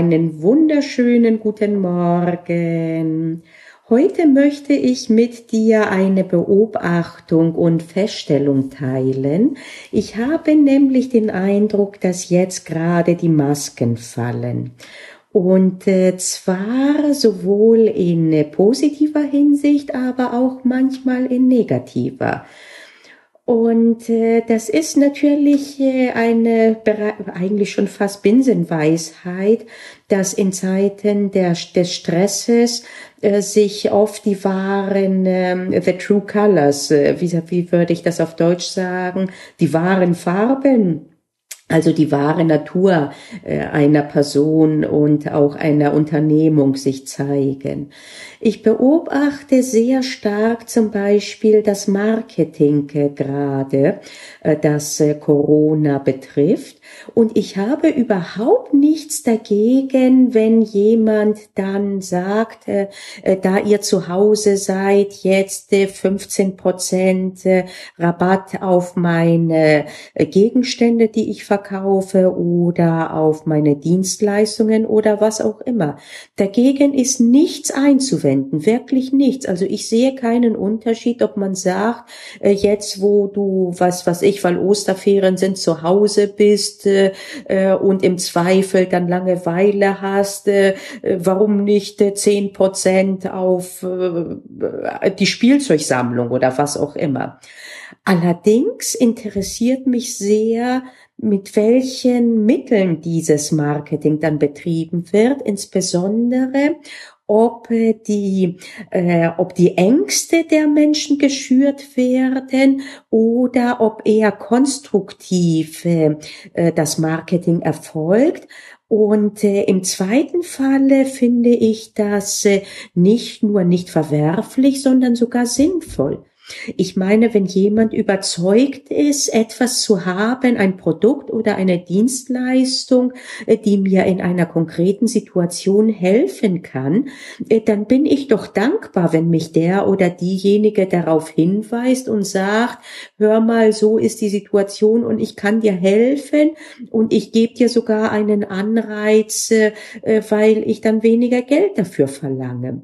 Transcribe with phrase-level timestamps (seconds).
[0.00, 3.42] einen wunderschönen guten Morgen.
[3.90, 9.58] Heute möchte ich mit dir eine Beobachtung und Feststellung teilen.
[9.92, 14.70] Ich habe nämlich den Eindruck, dass jetzt gerade die Masken fallen.
[15.32, 22.46] Und äh, zwar sowohl in positiver Hinsicht, aber auch manchmal in negativer.
[23.44, 26.76] Und äh, das ist natürlich äh, eine
[27.34, 29.66] eigentlich schon fast Binsenweisheit,
[30.08, 32.84] dass in Zeiten der, des Stresses
[33.20, 38.20] äh, sich oft die wahren, äh, the true colors, äh, wie, wie würde ich das
[38.20, 41.09] auf Deutsch sagen, die wahren Farben
[41.70, 43.12] also die wahre Natur
[43.44, 47.90] äh, einer Person und auch einer Unternehmung sich zeigen.
[48.40, 54.00] Ich beobachte sehr stark zum Beispiel das Marketing gerade,
[54.40, 56.78] äh, das Corona betrifft.
[57.14, 62.88] Und ich habe überhaupt nichts dagegen, wenn jemand dann sagt, äh,
[63.40, 67.42] da ihr zu Hause seid, jetzt 15 Prozent
[67.96, 69.84] Rabatt auf meine
[70.16, 75.98] Gegenstände, die ich verkaufe verkaufe oder auf meine Dienstleistungen oder was auch immer.
[76.36, 79.46] Dagegen ist nichts einzuwenden, wirklich nichts.
[79.46, 84.42] Also ich sehe keinen Unterschied, ob man sagt, äh, jetzt wo du, was, was ich,
[84.44, 87.12] weil Osterferien sind, zu Hause bist äh,
[87.46, 90.48] äh und im Zweifel dann Langeweile hast,
[91.02, 93.84] warum nicht zehn Prozent auf
[95.18, 97.40] die Spielzeugsammlung oder was auch immer.
[98.04, 100.82] Allerdings interessiert mich sehr,
[101.22, 106.76] mit welchen Mitteln dieses Marketing dann betrieben wird, insbesondere
[107.26, 108.56] ob die,
[108.90, 116.16] äh, ob die Ängste der Menschen geschürt werden oder ob eher konstruktiv äh,
[116.74, 118.48] das Marketing erfolgt.
[118.88, 122.62] Und äh, im zweiten Falle finde ich das äh,
[122.94, 126.24] nicht nur nicht verwerflich, sondern sogar sinnvoll.
[126.76, 133.12] Ich meine, wenn jemand überzeugt ist, etwas zu haben, ein Produkt oder eine Dienstleistung,
[133.46, 137.08] äh, die mir in einer konkreten Situation helfen kann,
[137.48, 142.78] äh, dann bin ich doch dankbar, wenn mich der oder diejenige darauf hinweist und sagt,
[143.18, 146.50] hör mal, so ist die Situation und ich kann dir helfen
[146.90, 149.72] und ich gebe dir sogar einen Anreiz, äh,
[150.28, 152.82] weil ich dann weniger Geld dafür verlange.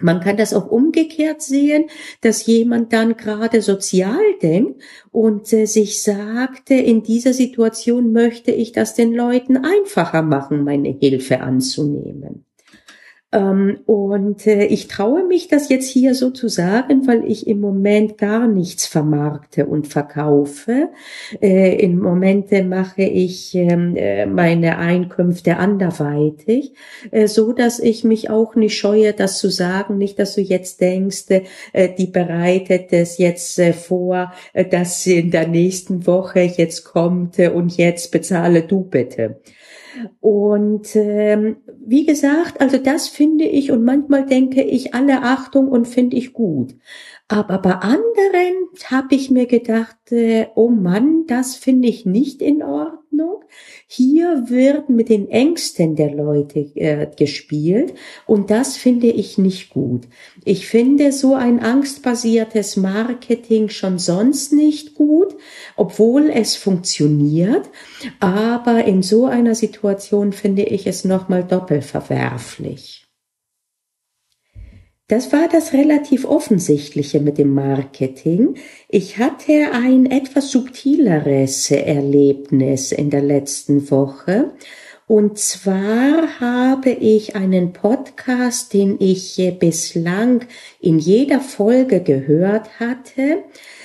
[0.00, 1.86] Man kann das auch umgekehrt sehen,
[2.20, 8.72] dass jemand dann gerade sozial denkt und äh, sich sagt, in dieser Situation möchte ich
[8.72, 12.47] das den Leuten einfacher machen, meine Hilfe anzunehmen.
[13.30, 17.60] Ähm, und äh, ich traue mich das jetzt hier so zu sagen, weil ich im
[17.60, 20.88] Moment gar nichts vermarkte und verkaufe.
[21.42, 26.72] Äh, Im Moment mache ich ähm, äh, meine Einkünfte anderweitig,
[27.26, 29.98] so dass ich mich auch nicht scheue, das zu sagen.
[29.98, 31.26] Nicht, dass du jetzt denkst,
[31.98, 34.32] die bereitet es jetzt vor,
[34.70, 39.40] dass sie in der nächsten Woche jetzt kommt und jetzt bezahle du bitte.
[40.20, 45.86] Und ähm, wie gesagt, also das finde ich und manchmal denke ich alle Achtung und
[45.86, 46.74] finde ich gut.
[47.28, 52.62] Aber bei anderen habe ich mir gedacht, äh, oh Mann, das finde ich nicht in
[52.62, 53.44] Ordnung.
[53.90, 57.94] Hier wird mit den Ängsten der Leute äh, gespielt
[58.26, 60.02] und das finde ich nicht gut.
[60.44, 65.34] Ich finde so ein angstbasiertes Marketing schon sonst nicht gut,
[65.74, 67.70] obwohl es funktioniert.
[68.20, 73.07] Aber in so einer Situation finde ich es nochmal doppelt verwerflich.
[75.08, 78.56] Das war das relativ offensichtliche mit dem Marketing.
[78.90, 84.52] Ich hatte ein etwas subtileres Erlebnis in der letzten Woche.
[85.06, 90.42] Und zwar habe ich einen Podcast, den ich bislang
[90.78, 93.44] in jeder Folge gehört hatte,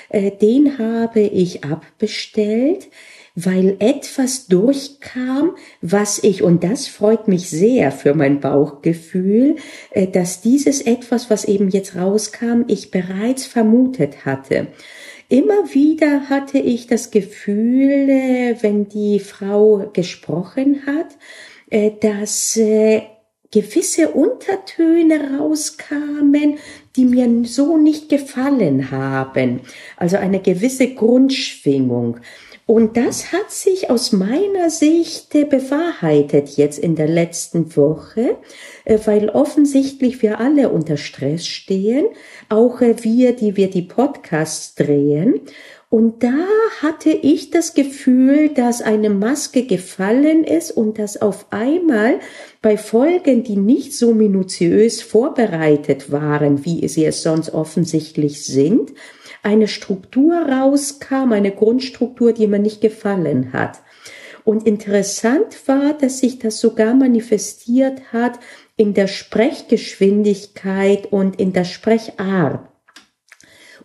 [0.09, 2.89] äh, den habe ich abbestellt
[3.35, 9.55] weil etwas durchkam, was ich, und das freut mich sehr für mein Bauchgefühl,
[9.91, 14.67] äh, dass dieses etwas, was eben jetzt rauskam, ich bereits vermutet hatte.
[15.29, 21.17] Immer wieder hatte ich das Gefühl, äh, wenn die Frau gesprochen hat,
[21.71, 22.59] äh, dass
[23.49, 26.57] gewisse Untertöne rauskamen,
[26.95, 29.61] die mir so nicht gefallen haben.
[29.95, 32.17] Also eine gewisse Grundschwingung.
[32.65, 38.37] Und das hat sich aus meiner Sicht bewahrheitet jetzt in der letzten Woche,
[38.85, 42.05] äh, weil offensichtlich wir alle unter Stress stehen,
[42.47, 45.41] auch äh, wir, die wir die Podcasts drehen.
[45.89, 46.47] Und da
[46.81, 52.19] hatte ich das Gefühl, dass eine Maske gefallen ist und dass auf einmal
[52.63, 58.91] bei Folgen, die nicht so minutiös vorbereitet waren, wie sie es sonst offensichtlich sind,
[59.43, 63.79] eine Struktur rauskam, eine Grundstruktur, die mir nicht gefallen hat.
[64.43, 68.39] Und interessant war, dass sich das sogar manifestiert hat
[68.75, 72.67] in der Sprechgeschwindigkeit und in der Sprechart.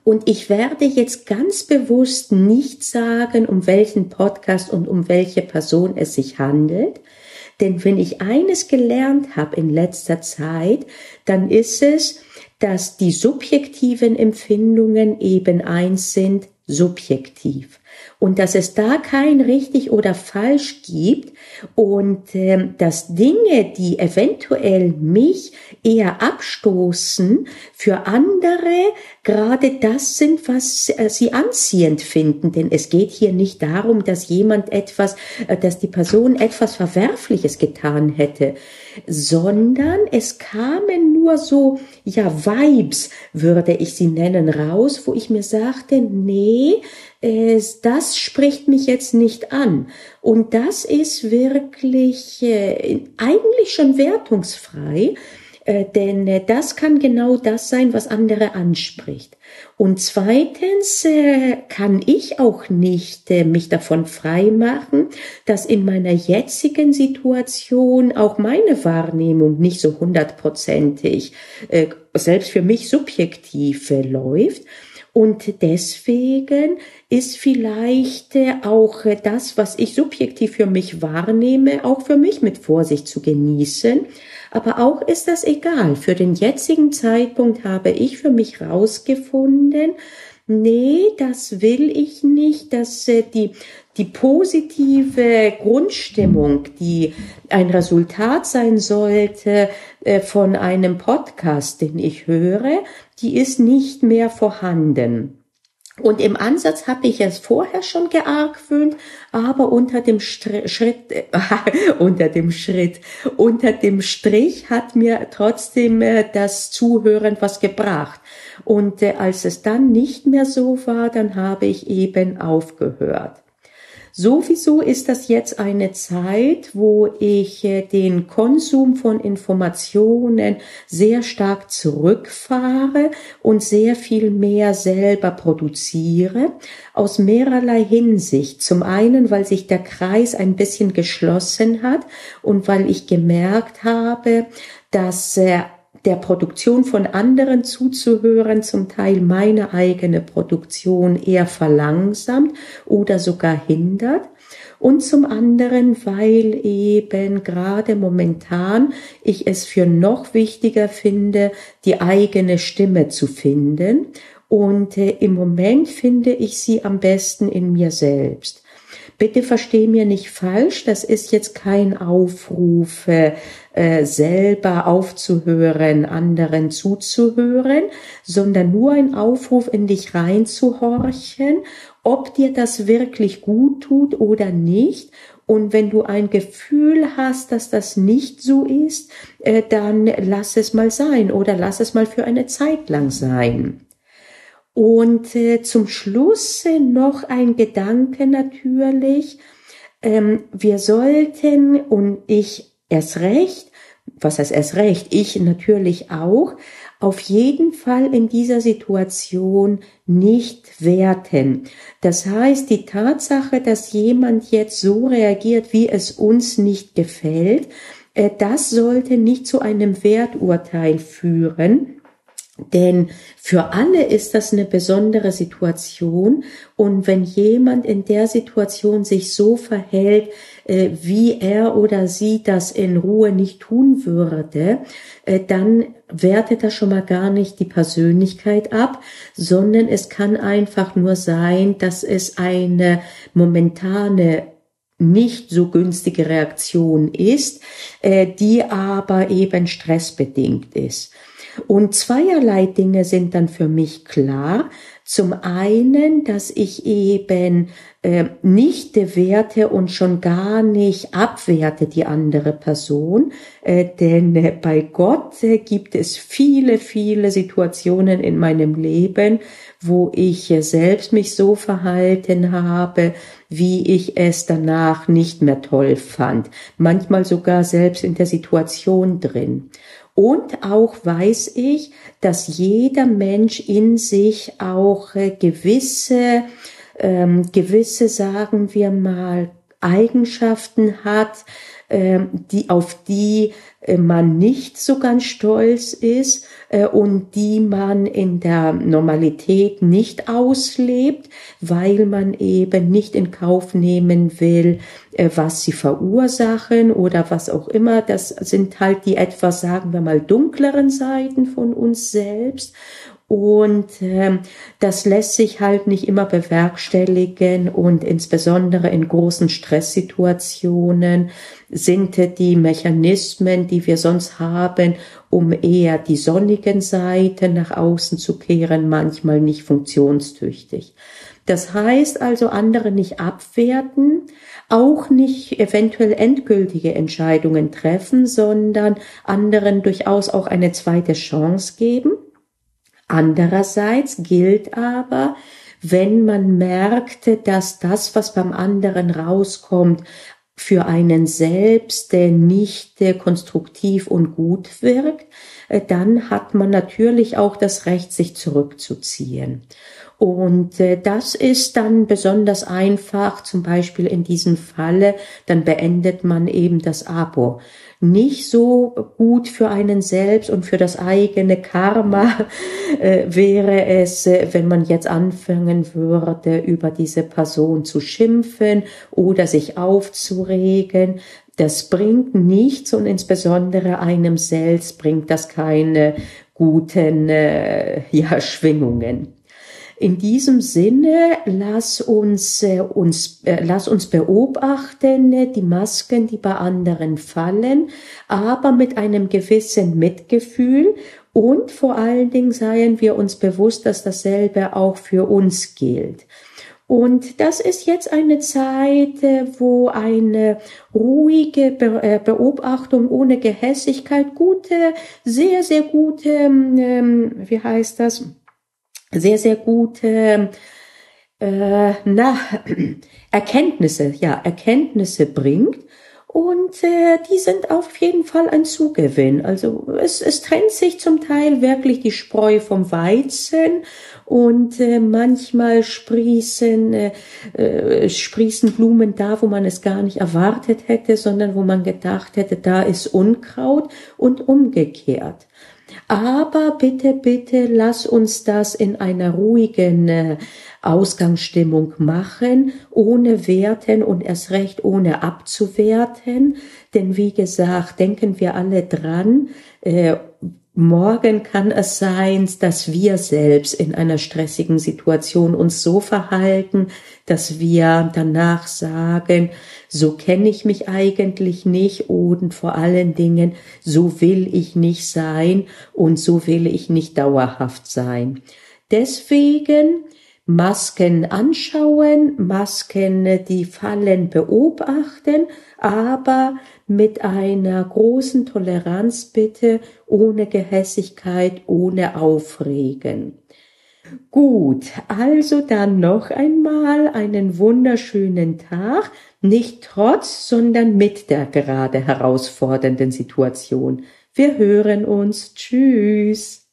[0.05, 5.97] Und ich werde jetzt ganz bewusst nicht sagen, um welchen Podcast und um welche Person
[5.97, 7.01] es sich handelt.
[7.61, 10.87] Denn wenn ich eines gelernt habe in letzter Zeit,
[11.25, 12.21] dann ist es,
[12.59, 17.81] dass die subjektiven Empfindungen eben eins sind, subjektiv
[18.19, 21.33] und dass es da kein richtig oder falsch gibt
[21.75, 25.53] und äh, dass Dinge, die eventuell mich
[25.83, 32.53] eher abstoßen, für andere gerade das sind, was äh, sie anziehend finden.
[32.53, 35.17] Denn es geht hier nicht darum, dass jemand etwas,
[35.47, 38.55] äh, dass die Person etwas Verwerfliches getan hätte,
[39.07, 45.43] sondern es kamen nur so, ja, Vibes, würde ich sie nennen, raus, wo ich mir
[45.43, 46.83] sagte, nee,
[47.21, 49.89] das spricht mich jetzt nicht an.
[50.21, 55.15] Und das ist wirklich äh, eigentlich schon wertungsfrei,
[55.69, 59.37] äh, denn äh, das kann genau das sein, was andere anspricht.
[59.77, 65.09] Und zweitens äh, kann ich auch nicht äh, mich davon frei machen,
[65.45, 71.33] dass in meiner jetzigen Situation auch meine Wahrnehmung nicht so hundertprozentig,
[71.69, 74.63] äh, selbst für mich subjektiv äh, läuft.
[75.13, 76.79] Und deswegen
[77.11, 82.57] ist vielleicht äh, auch das, was ich subjektiv für mich wahrnehme, auch für mich mit
[82.57, 84.07] Vorsicht zu genießen.
[84.51, 85.97] Aber auch ist das egal.
[85.97, 89.93] Für den jetzigen Zeitpunkt habe ich für mich rausgefunden,
[90.47, 93.53] nee, das will ich nicht, dass äh, die,
[93.97, 97.15] die positive Grundstimmung, die
[97.51, 99.69] ein Resultat sein sollte
[100.25, 102.85] von einem Podcast, den ich höre,
[103.21, 105.38] die ist nicht mehr vorhanden.
[106.01, 108.97] Und im Ansatz habe ich es vorher schon geargwöhnt,
[109.33, 111.25] aber unter dem Str Schritt, äh,
[111.99, 113.01] unter dem Schritt,
[113.37, 118.21] unter dem Strich hat mir trotzdem äh, das Zuhören was gebracht.
[118.65, 123.43] Und äh, als es dann nicht mehr so war, dann habe ich eben aufgehört.
[124.21, 130.57] Sowieso ist das jetzt eine Zeit, wo ich äh, den Konsum von Informationen
[130.89, 133.13] sehr stark zurückfahre
[133.43, 136.51] und sehr viel mehr selber produziere,
[136.95, 138.61] aus mehrerlei Hinsicht.
[138.61, 142.01] Zum einen, weil sich der Kreis ein bisschen geschlossen hat
[142.43, 144.47] und weil ich gemerkt habe,
[144.91, 145.61] dass äh,
[146.09, 152.55] der Produktion von anderen zuzuhören, zum Teil meine eigene Produktion eher verlangsamt
[152.87, 154.23] oder sogar hindert.
[154.79, 161.53] Und zum anderen, weil eben gerade momentan ich es für noch wichtiger finde,
[161.85, 164.07] die eigene Stimme zu finden.
[164.49, 168.63] Und äh, im Moment finde ich sie am besten in mir selbst.
[169.19, 173.35] Bitte versteh mir nicht falsch, das ist jetzt kein Aufruf, äh,
[174.05, 177.85] selber aufzuhören, anderen zuzuhören,
[178.23, 181.65] sondern nur ein Aufruf in dich reinzuhorchen,
[182.05, 185.11] ob dir das wirklich gut tut oder nicht.
[185.47, 189.11] Und wenn du ein Gefühl hast, dass das nicht so ist,
[189.41, 193.81] äh, dann lass es mal sein oder lass es mal für eine Zeit lang sein.
[194.79, 199.41] Und äh, zum Schluss noch ein Gedanke natürlich.
[200.03, 203.73] Ähm, wir sollten, und ich erst recht,
[204.21, 206.55] was heißt erst recht, ich natürlich auch,
[207.01, 211.65] auf jeden Fall in dieser Situation nicht werten.
[212.01, 217.67] Das heißt, die Tatsache, dass jemand jetzt so reagiert, wie es uns nicht gefällt,
[218.15, 221.98] äh, das sollte nicht zu einem Werturteil führen,
[222.73, 229.33] denn für alle ist das eine besondere Situation und wenn jemand in der Situation sich
[229.33, 230.31] so verhält,
[230.65, 234.79] äh, wie er oder sie das in Ruhe nicht tun würde,
[235.25, 239.03] äh, dann wertet das schon mal gar nicht die Persönlichkeit ab,
[239.35, 243.03] sondern es kann einfach nur sein, dass es eine
[243.35, 244.49] momentane
[244.99, 247.63] nicht so günstige Reaktion ist,
[248.03, 251.13] äh, die aber eben stressbedingt ist.
[251.67, 254.71] Und zweierlei Dinge sind dann für mich klar.
[255.05, 257.71] Zum einen, dass ich eben
[258.03, 264.83] äh, nicht bewerte und schon gar nicht abwerte die andere Person, äh, denn äh, bei
[264.83, 269.41] Gott äh, gibt es viele, viele Situationen in meinem Leben,
[269.81, 273.15] wo ich äh, selbst mich so verhalten habe,
[273.49, 279.71] wie ich es danach nicht mehr toll fand, manchmal sogar selbst in der Situation drin.
[280.19, 286.43] Und auch weiß ich, dass jeder Mensch in sich auch äh, gewisse,
[286.99, 291.45] ähm, gewisse, sagen wir mal, Eigenschaften hat,
[291.91, 298.41] die, auf die äh, man nicht so ganz stolz ist äh, und die man in
[298.41, 301.31] der Normalität nicht auslebt,
[301.61, 304.81] weil man eben nicht in Kauf nehmen will,
[305.13, 308.03] äh, was sie verursachen oder was auch immer.
[308.03, 312.75] Das sind halt die etwas, sagen wir mal, dunkleren Seiten von uns selbst.
[313.29, 314.41] Und ähm,
[314.79, 321.29] das lässt sich halt nicht immer bewerkstelligen und insbesondere in großen Stresssituationen
[321.69, 324.95] sind die Mechanismen, die wir sonst haben,
[325.29, 330.95] um eher die sonnigen Seiten nach außen zu kehren, manchmal nicht funktionstüchtig.
[331.45, 334.23] Das heißt also andere nicht abwerten,
[334.71, 342.13] auch nicht eventuell endgültige Entscheidungen treffen, sondern anderen durchaus auch eine zweite Chance geben
[343.09, 345.37] Andererseits gilt aber,
[345.81, 350.05] wenn man merkte, dass das, was beim anderen rauskommt,
[350.57, 355.27] für einen selbst nicht konstruktiv und gut wirkt,
[355.69, 359.63] äh, dann hat man natürlich auch das Recht, sich zurückzuziehen.
[360.19, 365.15] Und äh, das ist dann besonders einfach, zum Beispiel in diesem Falle,
[365.47, 367.61] dann beendet man eben das Abo
[368.01, 372.33] nicht so gut für einen selbst und für das eigene Karma
[373.01, 379.47] äh, wäre es, äh, wenn man jetzt anfangen würde, über diese Person zu schimpfen oder
[379.47, 381.21] sich aufzuregen.
[381.57, 386.15] Das bringt nichts und insbesondere einem selbst bringt das keine
[386.55, 389.38] guten äh, ja, Schwingungen.
[390.01, 396.37] In diesem Sinne, lass uns, äh, uns, äh, lass uns beobachten, äh, die Masken, die
[396.37, 397.89] bei anderen fallen,
[398.29, 400.95] aber mit einem gewissen Mitgefühl
[401.33, 406.27] und vor allen Dingen seien wir uns bewusst, dass dasselbe auch für uns gilt.
[406.87, 410.59] Und das ist jetzt eine Zeit, äh, wo eine
[410.95, 418.25] ruhige äh, Beobachtung ohne Gehässigkeit gute, sehr, sehr gute, ähm, wie heißt das,
[419.13, 420.51] sehr, sehr gute
[421.41, 422.37] äh, na,
[423.31, 425.79] Erkenntnisse, ja, Erkenntnisse bringt.
[426.27, 429.47] Und äh, die sind auf jeden Fall ein Zugewinn.
[429.47, 433.83] Also es, es trennt sich zum Teil wirklich die Spreu vom Weizen
[434.27, 437.13] und äh, manchmal sprießen, äh,
[437.55, 442.37] äh, sprießen Blumen da, wo man es gar nicht erwartet hätte, sondern wo man gedacht
[442.37, 445.47] hätte, da ist Unkraut und umgekehrt.
[446.07, 450.37] Aber bitte, bitte, lass uns das in einer ruhigen äh,
[450.83, 456.57] Ausgangsstimmung machen, ohne werten und erst recht ohne abzuwerten.
[456.95, 459.49] Denn wie gesagt, denken wir alle dran,
[459.81, 460.17] äh,
[460.81, 466.87] Morgen kann es sein, dass wir selbst in einer stressigen Situation uns so verhalten,
[467.27, 469.51] dass wir danach sagen,
[469.89, 475.67] so kenne ich mich eigentlich nicht und vor allen Dingen, so will ich nicht sein
[475.93, 478.43] und so will ich nicht dauerhaft sein.
[478.91, 480.05] Deswegen
[480.51, 492.19] Masken anschauen, Masken, die fallen beobachten, aber mit einer großen Toleranz bitte, ohne Gehässigkeit, ohne
[492.19, 493.35] Aufregen.
[494.31, 499.11] Gut, also dann noch einmal einen wunderschönen Tag,
[499.41, 504.05] nicht trotz, sondern mit der gerade herausfordernden Situation.
[504.35, 505.55] Wir hören uns.
[505.55, 506.68] Tschüss.